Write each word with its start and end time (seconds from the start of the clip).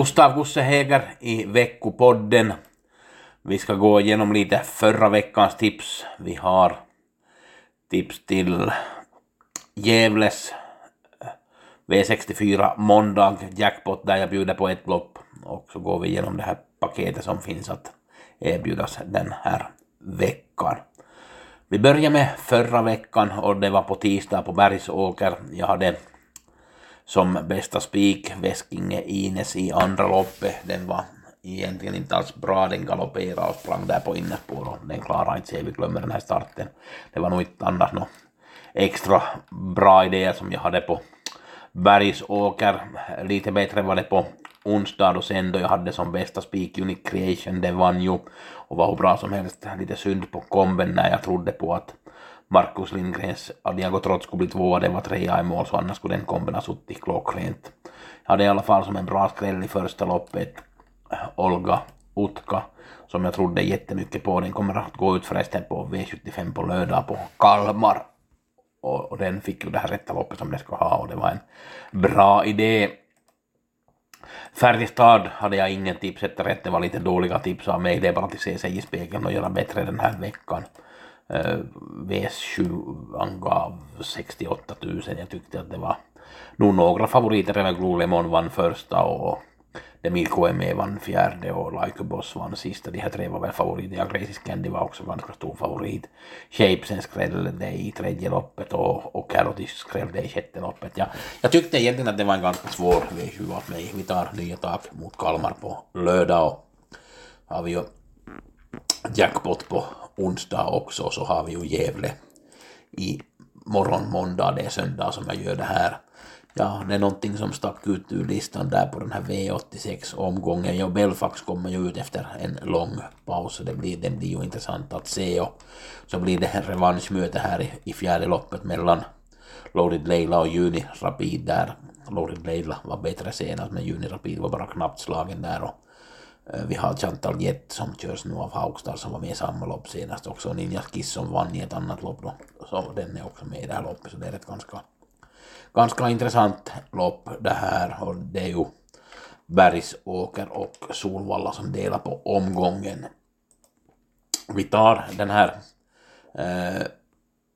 Gustav 0.00 0.34
Gusse 0.34 0.60
Häger 0.60 1.02
i 1.20 1.44
veckopodden. 1.44 2.52
Vi 3.42 3.58
ska 3.58 3.74
gå 3.74 4.00
igenom 4.00 4.32
lite 4.32 4.58
förra 4.58 5.08
veckans 5.08 5.56
tips. 5.56 6.04
Vi 6.18 6.34
har 6.34 6.76
tips 7.90 8.26
till 8.26 8.72
Gävles 9.74 10.54
eh, 11.20 11.28
V64 11.86 12.78
måndag 12.78 13.36
jackpot 13.56 14.06
där 14.06 14.16
jag 14.16 14.30
bjuder 14.30 14.54
på 14.54 14.68
ett 14.68 14.86
lopp 14.86 15.18
och 15.44 15.68
så 15.72 15.78
går 15.78 16.00
vi 16.00 16.08
igenom 16.08 16.36
det 16.36 16.42
här 16.42 16.58
paketet 16.80 17.24
som 17.24 17.40
finns 17.40 17.70
att 17.70 17.92
erbjudas 18.38 18.98
den 19.06 19.34
här 19.42 19.70
veckan. 19.98 20.76
Vi 21.68 21.78
börjar 21.78 22.10
med 22.10 22.28
förra 22.38 22.82
veckan 22.82 23.30
och 23.30 23.56
det 23.56 23.70
var 23.70 23.82
på 23.82 23.94
tisdag 23.94 24.42
på 24.42 24.52
Bergsåker. 24.52 25.34
Jag 25.52 25.66
hade 25.66 25.96
som 27.04 27.38
bästa 27.48 27.80
spik, 27.80 28.32
Veskinge 28.42 29.02
Ines 29.02 29.56
i 29.56 29.72
andra 29.72 30.08
loppet. 30.08 30.56
Den 30.64 30.86
var 30.86 31.04
egentligen 31.42 31.94
inte 31.94 32.16
alls 32.16 32.34
bra, 32.34 32.68
den 32.68 32.86
galopperade 32.86 33.48
och 33.48 33.56
sprang 33.56 33.86
där 33.86 34.00
på 34.00 34.16
innerspår 34.16 34.68
och 34.68 34.86
den 34.86 35.00
klarade 35.00 35.36
inte 35.36 35.48
sig, 35.48 35.62
vi 35.62 35.70
glömmer 35.70 36.00
den 36.00 36.10
här 36.10 36.20
starten. 36.20 36.68
Det 37.12 37.20
var 37.20 37.30
nog 37.30 37.40
inte 37.40 37.66
annars 37.66 37.92
någon 37.92 38.08
extra 38.74 39.22
bra 39.50 40.04
idéer 40.04 40.32
som 40.32 40.52
jag 40.52 40.60
hade 40.60 40.80
på 40.80 41.00
Bergsåker. 41.72 42.80
Lite 43.24 43.52
bättre 43.52 43.82
var 43.82 43.96
det 43.96 44.02
på 44.02 44.26
onsdag 44.64 45.16
och 45.16 45.24
sen 45.24 45.52
då 45.52 45.58
jag 45.58 45.68
hade 45.68 45.92
som 45.92 46.12
bästa 46.12 46.40
spik 46.40 46.78
Unique 46.78 47.10
Creation, 47.10 47.60
den 47.60 47.76
vann 47.76 48.02
ju 48.02 48.10
och 48.10 48.76
var 48.76 48.88
hur 48.88 48.96
bra 48.96 49.16
som 49.16 49.32
helst. 49.32 49.66
Lite 49.78 49.96
synd 49.96 50.30
på 50.30 50.40
komben 50.40 50.90
när 50.90 51.10
jag 51.10 51.22
trodde 51.22 51.52
på 51.52 51.74
att 51.74 51.94
Marcus 52.52 52.92
Lindgrens 52.92 53.52
Adiago 53.62 54.00
Trotsko 54.00 54.26
skulle 54.26 54.38
bli 54.38 54.48
tvåa, 54.48 54.78
det 54.80 54.88
var 54.88 55.00
trea 55.00 55.40
i 55.40 55.42
mål, 55.42 55.66
så 55.66 55.76
annars 55.76 55.96
skulle 55.96 56.16
den 56.16 56.26
komben 56.26 56.54
ha 56.54 56.62
suttit 56.62 57.00
klockrent. 57.00 57.72
Jag 58.24 58.30
hade 58.30 58.44
i 58.44 58.48
alla 58.48 58.62
fall 58.62 58.84
som 58.84 58.96
en 58.96 59.06
bra 59.06 59.28
skräll 59.28 59.64
i 59.64 59.68
första 59.68 60.04
loppet 60.04 60.54
Olga 61.36 61.80
Utka, 62.16 62.62
som 63.06 63.24
jag 63.24 63.34
trodde 63.34 63.62
jättemycket 63.62 64.22
på. 64.22 64.40
Den 64.40 64.52
kommer 64.52 64.74
att 64.74 64.96
gå 64.96 65.16
ut 65.16 65.26
förresten 65.26 65.62
på 65.68 65.88
V75 65.92 66.54
på 66.54 66.62
lördag 66.62 67.06
på 67.06 67.18
Kalmar. 67.38 68.06
Och, 68.82 69.12
och 69.12 69.18
den 69.18 69.40
fick 69.40 69.64
ju 69.64 69.70
det 69.70 69.78
här 69.78 69.88
rätta 69.88 70.12
loppet 70.12 70.38
som 70.38 70.50
den 70.50 70.58
ska 70.58 70.76
ha 70.76 70.96
och 70.96 71.08
det 71.08 71.16
var 71.16 71.30
en 71.30 71.40
bra 72.00 72.44
idé. 72.44 72.90
Färjestad 74.52 75.26
hade 75.26 75.56
jag 75.56 75.72
ingen 75.72 75.96
tips 75.96 76.22
efter 76.22 76.44
rätt, 76.44 76.64
det 76.64 76.70
var 76.70 76.80
lite 76.80 76.98
dåliga 76.98 77.38
tips 77.38 77.68
av 77.68 77.82
mig. 77.82 78.00
Det 78.00 78.08
är 78.08 78.12
bara 78.12 78.24
att 78.24 78.40
se 78.40 78.58
sig 78.58 78.78
i 78.78 78.80
spegeln 78.80 79.26
och 79.26 79.32
göra 79.32 79.50
bättre 79.50 79.84
den 79.84 80.00
här 80.00 80.18
veckan. 80.18 80.62
Eh, 81.30 81.58
V7 82.06 83.20
angav 83.20 83.78
68 84.00 84.74
000. 84.80 85.02
Jag 85.18 85.28
tyckte 85.28 85.60
att 85.60 85.70
det 85.70 85.78
var 85.78 85.96
nog 86.56 86.74
några 86.74 87.06
favoriter. 87.06 87.58
Även 87.58 87.74
Glulemon 87.74 88.30
vann 88.30 88.50
första 88.50 89.02
och 89.02 89.42
Demil 90.02 90.26
KME 90.26 90.74
vann 90.74 91.00
fjärde 91.00 91.52
och 91.52 91.84
Like 91.84 92.04
Boss 92.04 92.36
vann 92.36 92.56
sista. 92.56 92.90
De 92.90 92.98
här 92.98 93.10
tre 93.10 93.28
var 93.28 93.40
väl 93.40 93.52
favoriter. 93.52 93.96
Ja, 93.96 94.04
Gracie 94.04 94.34
Candy 94.44 94.68
var 94.68 94.80
också 94.80 95.04
ganska 95.04 95.32
stor 95.32 95.54
favorit. 95.54 96.08
Shapesen 96.50 97.02
skrällde 97.02 97.72
i 97.72 97.92
tredje 97.92 98.30
loppet 98.30 98.72
och, 98.72 99.16
och 99.16 99.30
Carotis 99.30 99.70
skrällde 99.70 100.22
i 100.22 100.28
sjätte 100.28 100.60
loppet. 100.60 100.92
Ja, 100.94 101.06
jag 101.40 101.52
tyckte 101.52 101.82
egentligen 101.82 102.08
att 102.08 102.18
det 102.18 102.24
var 102.24 102.34
en 102.34 102.42
ganska 102.42 102.68
svår 102.68 103.02
V7 103.18 103.54
av 103.54 103.62
mig. 103.70 103.92
Vi 103.94 104.02
tar 104.02 104.28
nya 104.36 104.56
tag 104.56 104.80
mot 104.92 105.16
Kalmar 105.16 105.54
på 105.60 105.78
lördag 105.94 106.46
och 106.46 106.66
har 107.46 107.62
vi 107.62 107.70
ju 107.70 107.82
jackpot 109.14 109.68
på 109.68 109.84
onsdag 110.16 110.66
också, 110.66 111.10
så 111.10 111.24
har 111.24 111.44
vi 111.44 111.52
ju 111.52 111.66
Gävle 111.66 112.12
i 112.90 113.20
morgon 113.66 114.10
måndag, 114.10 114.52
det 114.52 114.62
är 114.62 114.70
söndag 114.70 115.12
som 115.12 115.24
jag 115.26 115.36
gör 115.36 115.56
det 115.56 115.64
här. 115.64 116.00
Ja, 116.54 116.84
det 116.88 116.94
är 116.94 116.98
någonting 116.98 117.36
som 117.36 117.52
stack 117.52 117.86
ut 117.86 118.12
ur 118.12 118.24
listan 118.24 118.68
där 118.68 118.86
på 118.86 119.00
den 119.00 119.12
här 119.12 119.20
V86-omgången. 119.20 120.76
Ja, 120.76 120.88
Belfax 120.88 121.40
kommer 121.40 121.70
ju 121.70 121.88
ut 121.88 121.96
efter 121.96 122.26
en 122.40 122.58
lång 122.62 122.96
paus, 123.24 123.60
det 123.64 123.74
blir, 123.74 123.96
det 123.96 124.10
blir 124.10 124.28
ju 124.28 124.44
intressant 124.44 124.92
att 124.92 125.06
se. 125.06 125.40
Och 125.40 125.62
så 126.06 126.18
blir 126.18 126.38
det 126.38 126.46
en 126.46 126.62
revanschmöte 126.62 127.38
här 127.38 127.62
i, 127.62 127.72
i 127.84 127.92
fjärde 127.92 128.26
loppet 128.26 128.64
mellan 128.64 129.00
Loaded 129.72 130.08
Leila 130.08 130.40
och 130.40 130.48
Juni 130.48 130.86
Rapid 131.00 131.40
där. 131.40 131.74
Loaded 132.10 132.46
Leila 132.46 132.78
var 132.84 132.96
bättre 132.96 133.32
senast, 133.32 133.72
men 133.72 133.84
Juni 133.84 134.08
Rapid 134.08 134.38
var 134.38 134.48
bara 134.48 134.66
knappt 134.66 135.00
slagen 135.00 135.42
där. 135.42 135.62
Och 135.62 135.74
Eh, 136.52 136.64
vi 136.68 136.74
har 136.74 136.96
Chantal 136.96 137.42
Jett 137.42 137.72
som 137.72 137.94
körs 137.94 138.24
nu 138.24 138.34
av 138.34 138.52
Haugstad 138.52 138.96
som 138.96 139.12
var 139.12 139.20
med 139.20 139.30
i 139.30 139.34
samma 139.34 139.66
lopp 139.66 139.88
senast 139.88 140.26
också. 140.26 140.52
Ninja 140.52 140.82
Kiss 140.82 141.12
som 141.12 141.32
vann 141.32 141.54
i 141.54 141.60
ett 141.60 141.72
annat 141.72 142.02
lopp 142.02 142.22
då. 142.22 142.34
Så 142.70 142.92
den 142.96 143.16
är 143.16 143.26
också 143.26 143.44
med 143.44 143.62
i 143.62 143.66
det 143.66 143.72
här 143.72 143.82
loppet 143.82 144.12
så 144.12 144.18
det 144.18 144.26
är 144.26 144.32
ett 144.32 144.46
ganska, 144.46 144.80
ganska 145.74 146.08
intressant 146.08 146.72
lopp 146.92 147.28
det 147.40 147.54
här 147.54 147.98
och 148.00 148.16
det 148.16 148.40
är 148.40 148.48
ju 148.48 148.64
Bergsåker 149.46 150.48
och 150.48 150.76
Solvalla 150.90 151.52
som 151.52 151.72
delar 151.72 151.98
på 151.98 152.20
omgången. 152.24 153.06
Vi 154.54 154.64
tar 154.64 155.06
den 155.16 155.30
här 155.30 155.56
eh, 156.34 156.86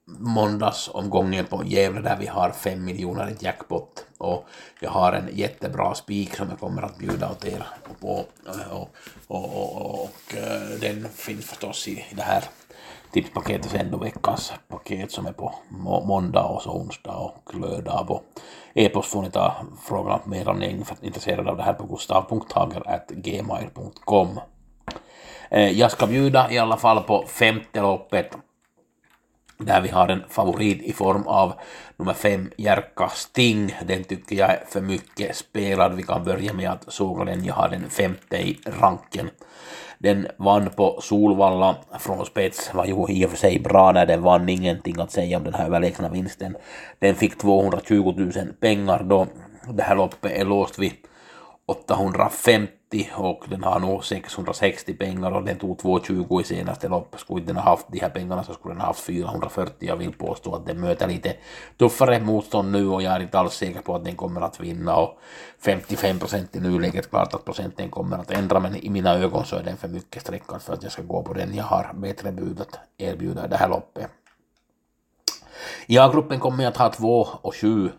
måndagsomgången 0.07 1.45
på 1.45 1.65
Gävle 1.65 2.01
där 2.01 2.17
vi 2.17 2.27
har 2.27 2.51
fem 2.51 2.85
miljoner 2.85 3.31
i 3.31 3.45
jackpot. 3.45 4.07
Och 4.19 4.47
jag 4.81 4.91
har 4.91 5.13
en 5.13 5.29
jättebra 5.33 5.95
spik 5.95 6.37
som 6.37 6.49
jag 6.49 6.59
kommer 6.59 6.83
att 6.83 6.99
bjuda 6.99 7.31
åt 7.31 7.45
er 7.45 7.67
på. 8.01 8.09
Och, 8.09 8.29
och, 9.29 9.57
och, 9.57 10.05
och 10.05 10.35
eh, 10.35 10.81
den 10.81 11.09
finns 11.09 11.45
förstås 11.45 11.89
i 11.89 12.05
det 12.11 12.23
här 12.23 12.45
tipspaketet 13.15 13.71
sen 13.71 13.91
då 13.91 13.99
veckans 13.99 14.53
paket 14.69 15.13
som 15.13 15.27
är 15.27 15.33
på 15.33 15.55
måndag 16.05 16.45
och 16.45 16.63
så 16.63 16.71
onsdag 16.71 17.17
och 17.17 17.55
lördag. 17.55 18.07
På 18.07 18.23
e-post 18.75 19.11
får 19.11 19.23
ni 19.23 19.31
ta 19.31 19.55
frågan 19.83 20.21
mer 20.25 20.49
om 20.49 20.59
ni 20.59 20.67
är 20.67 20.85
intresserade 21.03 21.51
av 21.51 21.57
det 21.57 21.63
här 21.63 21.73
på 21.73 21.87
gustav.hager.gmail.com 21.87 24.41
eh, 25.51 25.71
jag 25.71 25.91
ska 25.91 26.07
bjuda 26.07 26.51
i 26.51 26.59
alla 26.59 26.77
fall 26.77 27.03
på 27.03 27.25
femte 27.27 27.81
loppet 27.81 28.37
där 29.59 29.81
vi 29.81 29.89
har 29.89 30.09
en 30.09 30.23
favorit 30.29 30.83
i 30.83 30.93
form 30.93 31.27
av 31.27 31.53
nummer 31.97 32.15
fem, 32.15 32.51
Jerka 32.57 33.09
Sting. 33.09 33.75
Den 33.87 34.05
tycker 34.05 34.37
jag 34.37 34.51
är 34.51 34.65
för 34.69 34.81
mycket 34.81 35.37
spelad. 35.37 35.95
Vi 35.95 36.03
kan 36.03 36.25
börja 36.25 36.53
med 36.53 36.71
att 36.71 36.93
såga 36.93 37.25
den. 37.25 37.45
Jag 37.45 37.55
har 37.55 37.69
den 37.69 37.91
femte 37.91 38.37
i 38.37 38.61
ranken. 38.81 39.31
Den 39.99 40.27
vann 40.37 40.71
på 40.71 40.99
Solvalla 41.01 41.77
från 41.99 42.27
spets, 42.27 42.75
var 42.75 42.87
ju 42.87 43.07
i 43.09 43.27
och 43.27 43.31
för 43.31 43.37
sig 43.37 43.59
bra 43.59 43.93
när 43.93 44.07
den 44.07 44.23
vann, 44.23 44.49
ingenting 44.49 45.01
att 45.01 45.13
säga 45.13 45.37
om 45.37 45.45
den 45.45 45.55
här 45.55 45.67
överlägsna 45.67 46.09
vinsten. 46.09 46.57
Den 46.99 47.15
fick 47.15 47.39
220 47.39 48.15
000 48.17 48.33
pengar 48.61 49.03
då 49.03 49.27
det 49.69 49.83
här 49.83 49.97
loppet 49.97 50.33
är 50.33 50.45
låst 50.45 50.79
vid 50.79 50.93
850 51.67 53.11
och 53.15 53.45
den 53.49 53.65
har 53.65 53.81
nog 53.81 54.05
660 54.05 54.95
pengar 54.95 55.33
och 55.33 55.45
den 55.45 55.59
tog 55.59 55.79
220 55.79 56.41
i 56.41 56.45
senaste 56.45 56.89
loppet. 56.89 57.21
Skulle 57.21 57.47
den 57.47 57.57
ha 57.57 57.63
haft 57.63 57.87
de 57.89 58.01
här 58.01 58.09
pengarna 58.09 58.45
så 58.45 58.53
skulle 58.53 58.75
den 58.75 58.81
ha 58.81 58.87
haft 58.87 59.01
440. 59.01 59.89
Jag 59.89 59.97
vill 59.97 60.13
påstå 60.13 60.55
att 60.55 60.67
den 60.67 60.81
möter 60.81 61.09
lite 61.09 61.37
tuffare 61.79 62.21
motstånd 62.21 62.73
nu 62.73 62.89
och 62.89 63.03
jag 63.03 63.13
är 63.13 63.21
inte 63.21 63.39
alls 63.39 63.55
säker 63.55 63.81
på 63.81 63.95
att 63.95 64.05
den 64.05 64.17
kommer 64.17 64.41
att 64.41 64.61
vinna 64.61 64.97
och 64.97 65.19
55 65.59 66.19
procent 66.19 66.57
i 66.57 66.61
nuläget, 66.61 67.11
klart 67.11 67.35
att 67.35 67.45
procenten 67.45 67.91
kommer 67.91 68.19
att 68.19 68.31
ändra 68.31 68.61
men 68.61 68.77
i 68.77 68.91
mina 68.91 69.15
ögon 69.15 69.45
så 69.45 69.57
är 69.57 69.63
den 69.63 69.77
för 69.77 69.89
mycket 69.89 70.23
sträckad 70.23 70.63
för 70.63 70.73
att 70.73 70.83
jag 70.83 70.93
ska 70.93 71.03
gå 71.03 71.23
på 71.23 71.33
den. 71.33 71.55
Jag 71.55 71.65
har 71.65 71.91
bättre 71.95 72.33
bud 72.33 72.61
att 72.61 72.79
erbjuda 72.99 73.47
det 73.47 73.57
här 73.57 73.69
loppet. 73.69 74.11
I 75.87 75.99
A-gruppen 75.99 76.41
kommer 76.41 76.65
jag 76.65 76.71
att 76.71 76.77
ha 76.77 76.93
2 76.93 77.29
och 77.43 77.55
7. 77.55 77.91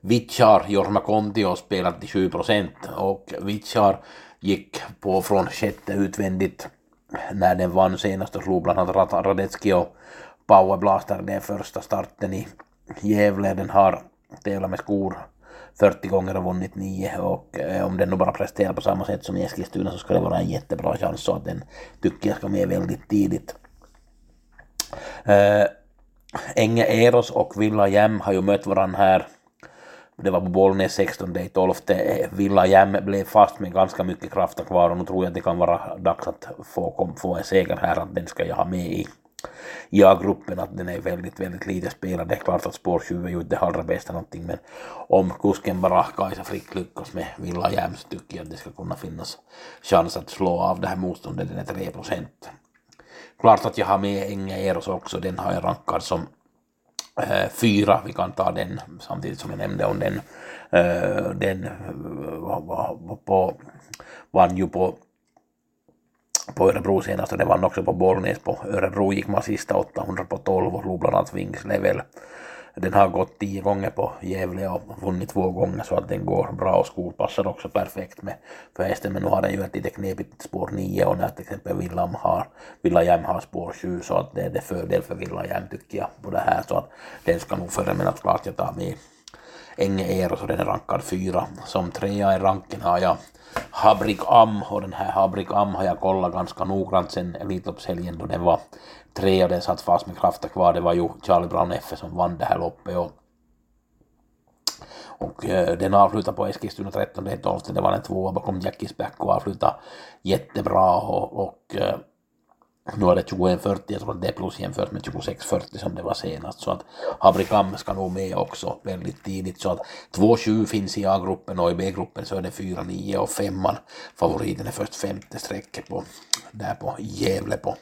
Vichar, 0.00 0.64
Jorma 0.68 1.00
Kontio 1.00 1.56
spelat 1.56 2.00
till 2.00 2.08
7 2.08 2.30
procent 2.30 2.74
och 2.96 3.34
Vichar 3.40 4.00
gick 4.40 4.82
på 5.00 5.22
från 5.22 5.46
sjätte 5.46 5.92
utvändigt 5.92 6.68
när 7.32 7.54
den 7.54 7.70
vann 7.70 7.98
senast 7.98 8.36
och 8.36 8.42
slog 8.42 8.62
bland 8.62 8.78
annat 8.78 9.12
Radetski 9.12 9.72
och 9.72 9.96
Power 10.46 10.76
Blaster 10.76 11.30
är 11.30 11.40
första 11.40 11.80
starten 11.80 12.34
i 12.34 12.48
Gävle. 13.00 13.54
Den 13.54 13.70
har 13.70 14.02
tävlat 14.44 14.70
med 14.70 14.78
skor 14.78 15.18
40 15.80 16.08
gånger 16.08 16.36
och 16.36 16.44
vunnit 16.44 16.74
9 16.74 17.18
och 17.18 17.58
eh, 17.58 17.86
om 17.86 17.96
den 17.96 18.10
nu 18.10 18.16
bara 18.16 18.32
presterar 18.32 18.72
på 18.72 18.80
samma 18.80 19.04
sätt 19.04 19.24
som 19.24 19.36
i 19.36 19.44
Eskilstuna 19.44 19.90
så 19.90 19.98
ska 19.98 20.14
det 20.14 20.20
vara 20.20 20.38
en 20.38 20.50
jättebra 20.50 20.96
chans 20.96 21.20
så 21.20 21.34
att 21.34 21.44
den 21.44 21.64
tycker 22.02 22.28
jag 22.28 22.38
ska 22.38 22.48
med 22.48 22.68
väldigt 22.68 23.08
tidigt. 23.08 23.54
Eh, 25.24 25.64
Enge 26.56 26.84
Eros 26.84 27.30
och 27.30 27.62
Villa 27.62 27.88
Jäm 27.88 28.20
har 28.20 28.32
ju 28.32 28.40
mött 28.40 28.66
varandra 28.66 28.98
här. 28.98 29.26
Det 30.16 30.30
var 30.30 30.40
på 30.40 30.48
Bollnäs 30.48 30.94
16 30.94 31.36
12. 31.52 31.74
Villa 32.30 32.66
Jäm 32.66 32.96
blev 33.02 33.24
fast 33.24 33.60
med 33.60 33.72
ganska 33.72 34.04
mycket 34.04 34.32
krafter 34.32 34.64
kvar 34.64 34.90
och 34.90 34.96
nu 34.96 35.04
tror 35.04 35.24
jag 35.24 35.30
att 35.30 35.34
det 35.34 35.40
kan 35.40 35.58
vara 35.58 35.96
dags 35.98 36.26
att 36.26 36.48
få, 36.64 36.90
kom, 36.90 37.16
få 37.16 37.36
en 37.36 37.44
seger 37.44 37.76
här, 37.76 37.98
att 37.98 38.14
den 38.14 38.26
ska 38.26 38.44
jag 38.46 38.56
ha 38.56 38.64
med 38.64 38.86
i 38.86 39.06
i 39.90 40.04
A-gruppen 40.04 40.58
att 40.58 40.76
den 40.76 40.88
är 40.88 41.00
väldigt, 41.00 41.40
väldigt 41.40 41.66
lite 41.66 41.90
spelad. 41.90 42.28
Det 42.28 42.34
är 42.34 42.38
klart 42.38 42.66
att 42.66 42.74
spår 42.74 43.02
20 43.08 43.26
är 43.26 43.30
ju 43.30 43.42
det 43.42 43.58
allra 43.58 43.82
bästa 43.82 44.12
någonting, 44.12 44.46
men 44.46 44.58
om 45.08 45.30
kusken 45.30 45.80
bara 45.80 46.02
Kajsa 46.02 46.44
Frick 46.44 46.74
lyckas 46.74 47.12
med 47.12 47.26
Villa 47.36 47.72
Jäm 47.72 47.96
så 47.96 48.08
tycker 48.08 48.36
jag 48.36 48.44
att 48.44 48.50
det 48.50 48.56
ska 48.56 48.70
kunna 48.70 48.96
finnas 48.96 49.38
chans 49.82 50.16
att 50.16 50.30
slå 50.30 50.60
av 50.60 50.80
det 50.80 50.88
här 50.88 50.96
motståndet, 50.96 51.48
den 51.48 51.58
är 51.58 51.64
3 51.64 51.90
procent. 51.90 52.50
Klart 53.40 53.64
att 53.64 53.78
jag 53.78 53.86
har 53.86 53.98
med 53.98 54.30
Enge 54.30 54.58
Eros 54.58 54.88
också, 54.88 55.20
den 55.20 55.38
har 55.38 55.52
jag 55.52 55.64
rankad 55.64 56.02
som 56.02 56.26
Eh, 57.20 57.48
fyra, 57.48 58.02
vi 58.06 58.12
kan 58.12 58.32
ta 58.32 58.52
den 58.52 58.80
samtidigt 59.00 59.40
som 59.40 59.50
jag 59.50 59.58
nämnde 59.58 59.84
om 59.84 59.98
den. 59.98 60.20
Eh, 60.70 61.30
den 61.30 61.64
eh, 61.64 63.16
på, 63.24 63.54
vann 64.30 64.56
ju 64.56 64.68
på 64.68 64.94
på 66.54 66.68
Örebro 66.70 67.02
senast 67.02 67.32
och 67.32 67.38
det 67.38 67.44
vann 67.44 67.64
också 67.64 67.82
på 67.82 67.92
Bollnäs 67.92 68.38
på 68.38 68.58
Örebro 68.64 69.12
gick 69.12 69.28
man 69.28 69.42
sista 69.42 69.74
800 69.74 70.24
på 70.24 70.36
12 70.36 70.74
och 70.74 70.82
slog 70.82 71.00
bland 71.00 71.16
annat 71.16 71.34
Wings 71.34 71.64
level. 71.64 72.00
Den 72.74 72.94
har 72.94 73.08
gått 73.08 73.38
tio 73.38 73.60
gånger 73.60 73.90
på 73.90 74.12
Gävle 74.20 74.68
och 74.68 74.82
vunnit 75.02 75.28
två 75.28 75.50
gånger 75.50 75.82
så 75.82 75.94
att 75.94 76.08
den 76.08 76.26
går 76.26 76.52
bra 76.52 76.74
och 76.74 76.86
skolpassar 76.86 77.46
också 77.46 77.68
perfekt 77.68 78.22
med 78.22 78.34
för 78.76 78.84
hästen 78.84 79.12
men 79.12 79.22
nu 79.22 79.28
har 79.28 79.42
den 79.42 79.52
ju 79.52 79.62
ett 79.62 79.74
lite 79.74 79.90
knepigt 79.90 80.42
spår 80.42 80.70
9 80.72 81.04
och 81.04 81.18
när 81.18 81.28
till 81.28 81.42
exempel 81.42 81.76
Villam 81.76 82.14
har 82.14 82.46
Villajäm 82.82 83.24
har 83.24 83.40
spår 83.40 83.72
7 83.72 84.00
så 84.00 84.14
att 84.14 84.34
det 84.34 84.42
är 84.42 84.50
det 84.50 84.60
fördel 84.60 85.02
för 85.02 85.14
Villajäm 85.14 85.62
tycker 85.70 85.98
jag 85.98 86.08
på 86.22 86.30
det 86.30 86.38
här 86.38 86.62
så 86.68 86.76
att 86.76 86.90
den 87.24 87.40
ska 87.40 87.56
nog 87.56 87.72
före 87.72 87.94
men 87.94 88.08
att 88.08 88.20
klart 88.20 88.46
jag 88.46 88.56
tar 88.56 88.72
med. 88.76 88.94
Enge 89.76 90.04
Eros 90.04 90.42
och 90.42 90.48
den 90.48 90.60
är 90.60 90.64
rankad 90.64 91.02
fyra. 91.02 91.46
Som 91.66 91.90
trea 91.90 92.36
i 92.36 92.38
ranken 92.38 92.80
har 92.80 92.98
jag 92.98 93.16
Habrik 93.70 94.20
Am 94.26 94.62
och 94.62 94.80
den 94.80 94.92
här 94.92 95.12
Habrik 95.12 95.52
Am 95.52 95.74
har 95.74 95.84
jag 95.84 96.00
kollat 96.00 96.32
ganska 96.32 96.64
noggrant 96.64 97.10
sen 97.10 97.36
Elitloppshelgen 97.36 98.18
då 98.18 98.26
den 98.26 98.42
var 98.42 98.60
tre 99.14 99.42
och 99.42 99.48
den 99.48 99.62
satt 99.62 99.80
fast 99.80 100.06
med 100.06 100.18
krafter 100.18 100.48
kvar. 100.48 100.72
Det 100.72 100.80
var 100.80 100.92
ju 100.94 101.08
Charlie 101.22 101.48
Brown 101.48 101.72
F 101.72 101.92
som 101.96 102.16
vann 102.16 102.38
det 102.38 102.44
här 102.44 102.58
loppet 102.58 102.96
och, 102.96 103.12
och 105.18 105.44
eh, 105.44 105.78
den 105.78 105.94
avslutade 105.94 106.36
på 106.36 106.46
Eskilstuna 106.46 106.90
13 106.90 107.28
12 107.42 107.60
det 107.74 107.80
var 107.80 107.92
en 107.92 108.02
tvåa 108.02 108.32
bakom 108.32 108.60
Jackies 108.60 108.96
back 108.96 109.14
och 109.18 109.30
avslutade 109.30 109.74
jättebra 110.22 110.96
och, 110.96 111.46
och 111.46 111.76
eh, 111.76 111.94
nu 112.96 113.06
är 113.06 113.14
det 113.14 113.22
21.40, 113.22 113.80
jag 113.86 114.00
tror 114.00 114.10
att 114.10 114.20
det 114.20 114.28
är 114.28 114.32
plus 114.32 114.60
jämfört 114.60 114.92
med 114.92 115.02
26.40 115.02 115.78
som 115.78 115.94
det 115.94 116.02
var 116.02 116.14
senast. 116.14 116.60
Så 116.60 116.70
att 116.70 116.84
Habrikam 117.18 117.76
ska 117.76 117.92
nog 117.92 118.12
med 118.12 118.36
också 118.36 118.78
väldigt 118.82 119.24
tidigt. 119.24 119.60
Så 119.60 119.70
att 119.70 119.80
2.7 120.12 120.66
finns 120.66 120.98
i 120.98 121.06
A-gruppen 121.06 121.58
och 121.58 121.70
i 121.70 121.74
B-gruppen 121.74 122.24
så 122.24 122.36
är 122.36 122.42
det 122.42 122.50
4, 122.50 122.82
9 122.82 123.18
och 123.18 123.30
5 123.30 123.66
Favoriten 124.16 124.66
är 124.66 124.70
först 124.70 124.94
femte 124.94 125.38
strecket 125.38 125.88
på, 125.88 126.04
där 126.52 126.74
på 126.74 126.96
Gävle 126.98 127.56
på 127.56 127.76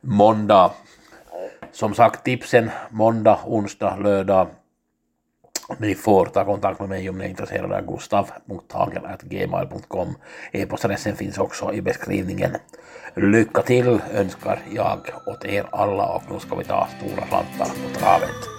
måndag. 0.00 0.70
Som 1.72 1.94
sagt 1.94 2.24
tipsen 2.24 2.70
måndag, 2.90 3.38
onsdag, 3.44 3.96
lördag. 3.96 4.48
Ni 5.78 5.94
får 5.94 6.26
ta 6.26 6.44
kontakt 6.44 6.80
med 6.80 6.88
mig 6.88 7.10
om 7.10 7.18
ni 7.18 7.24
är 7.24 7.28
intresserade 7.28 7.76
av 7.76 7.86
gustav.hagel.gmail.com 7.86 10.14
E-postadressen 10.52 11.16
finns 11.16 11.38
också 11.38 11.72
i 11.72 11.82
beskrivningen. 11.82 12.50
Lycka 13.14 13.62
till 13.62 14.00
önskar 14.12 14.58
jag 14.74 14.98
åt 15.26 15.44
er 15.44 15.66
alla 15.70 16.06
och 16.06 16.22
nu 16.30 16.38
ska 16.38 16.56
vi 16.56 16.64
ta 16.64 16.88
stora 16.98 17.26
slantar 17.26 17.66
på 17.66 17.98
travet. 17.98 18.53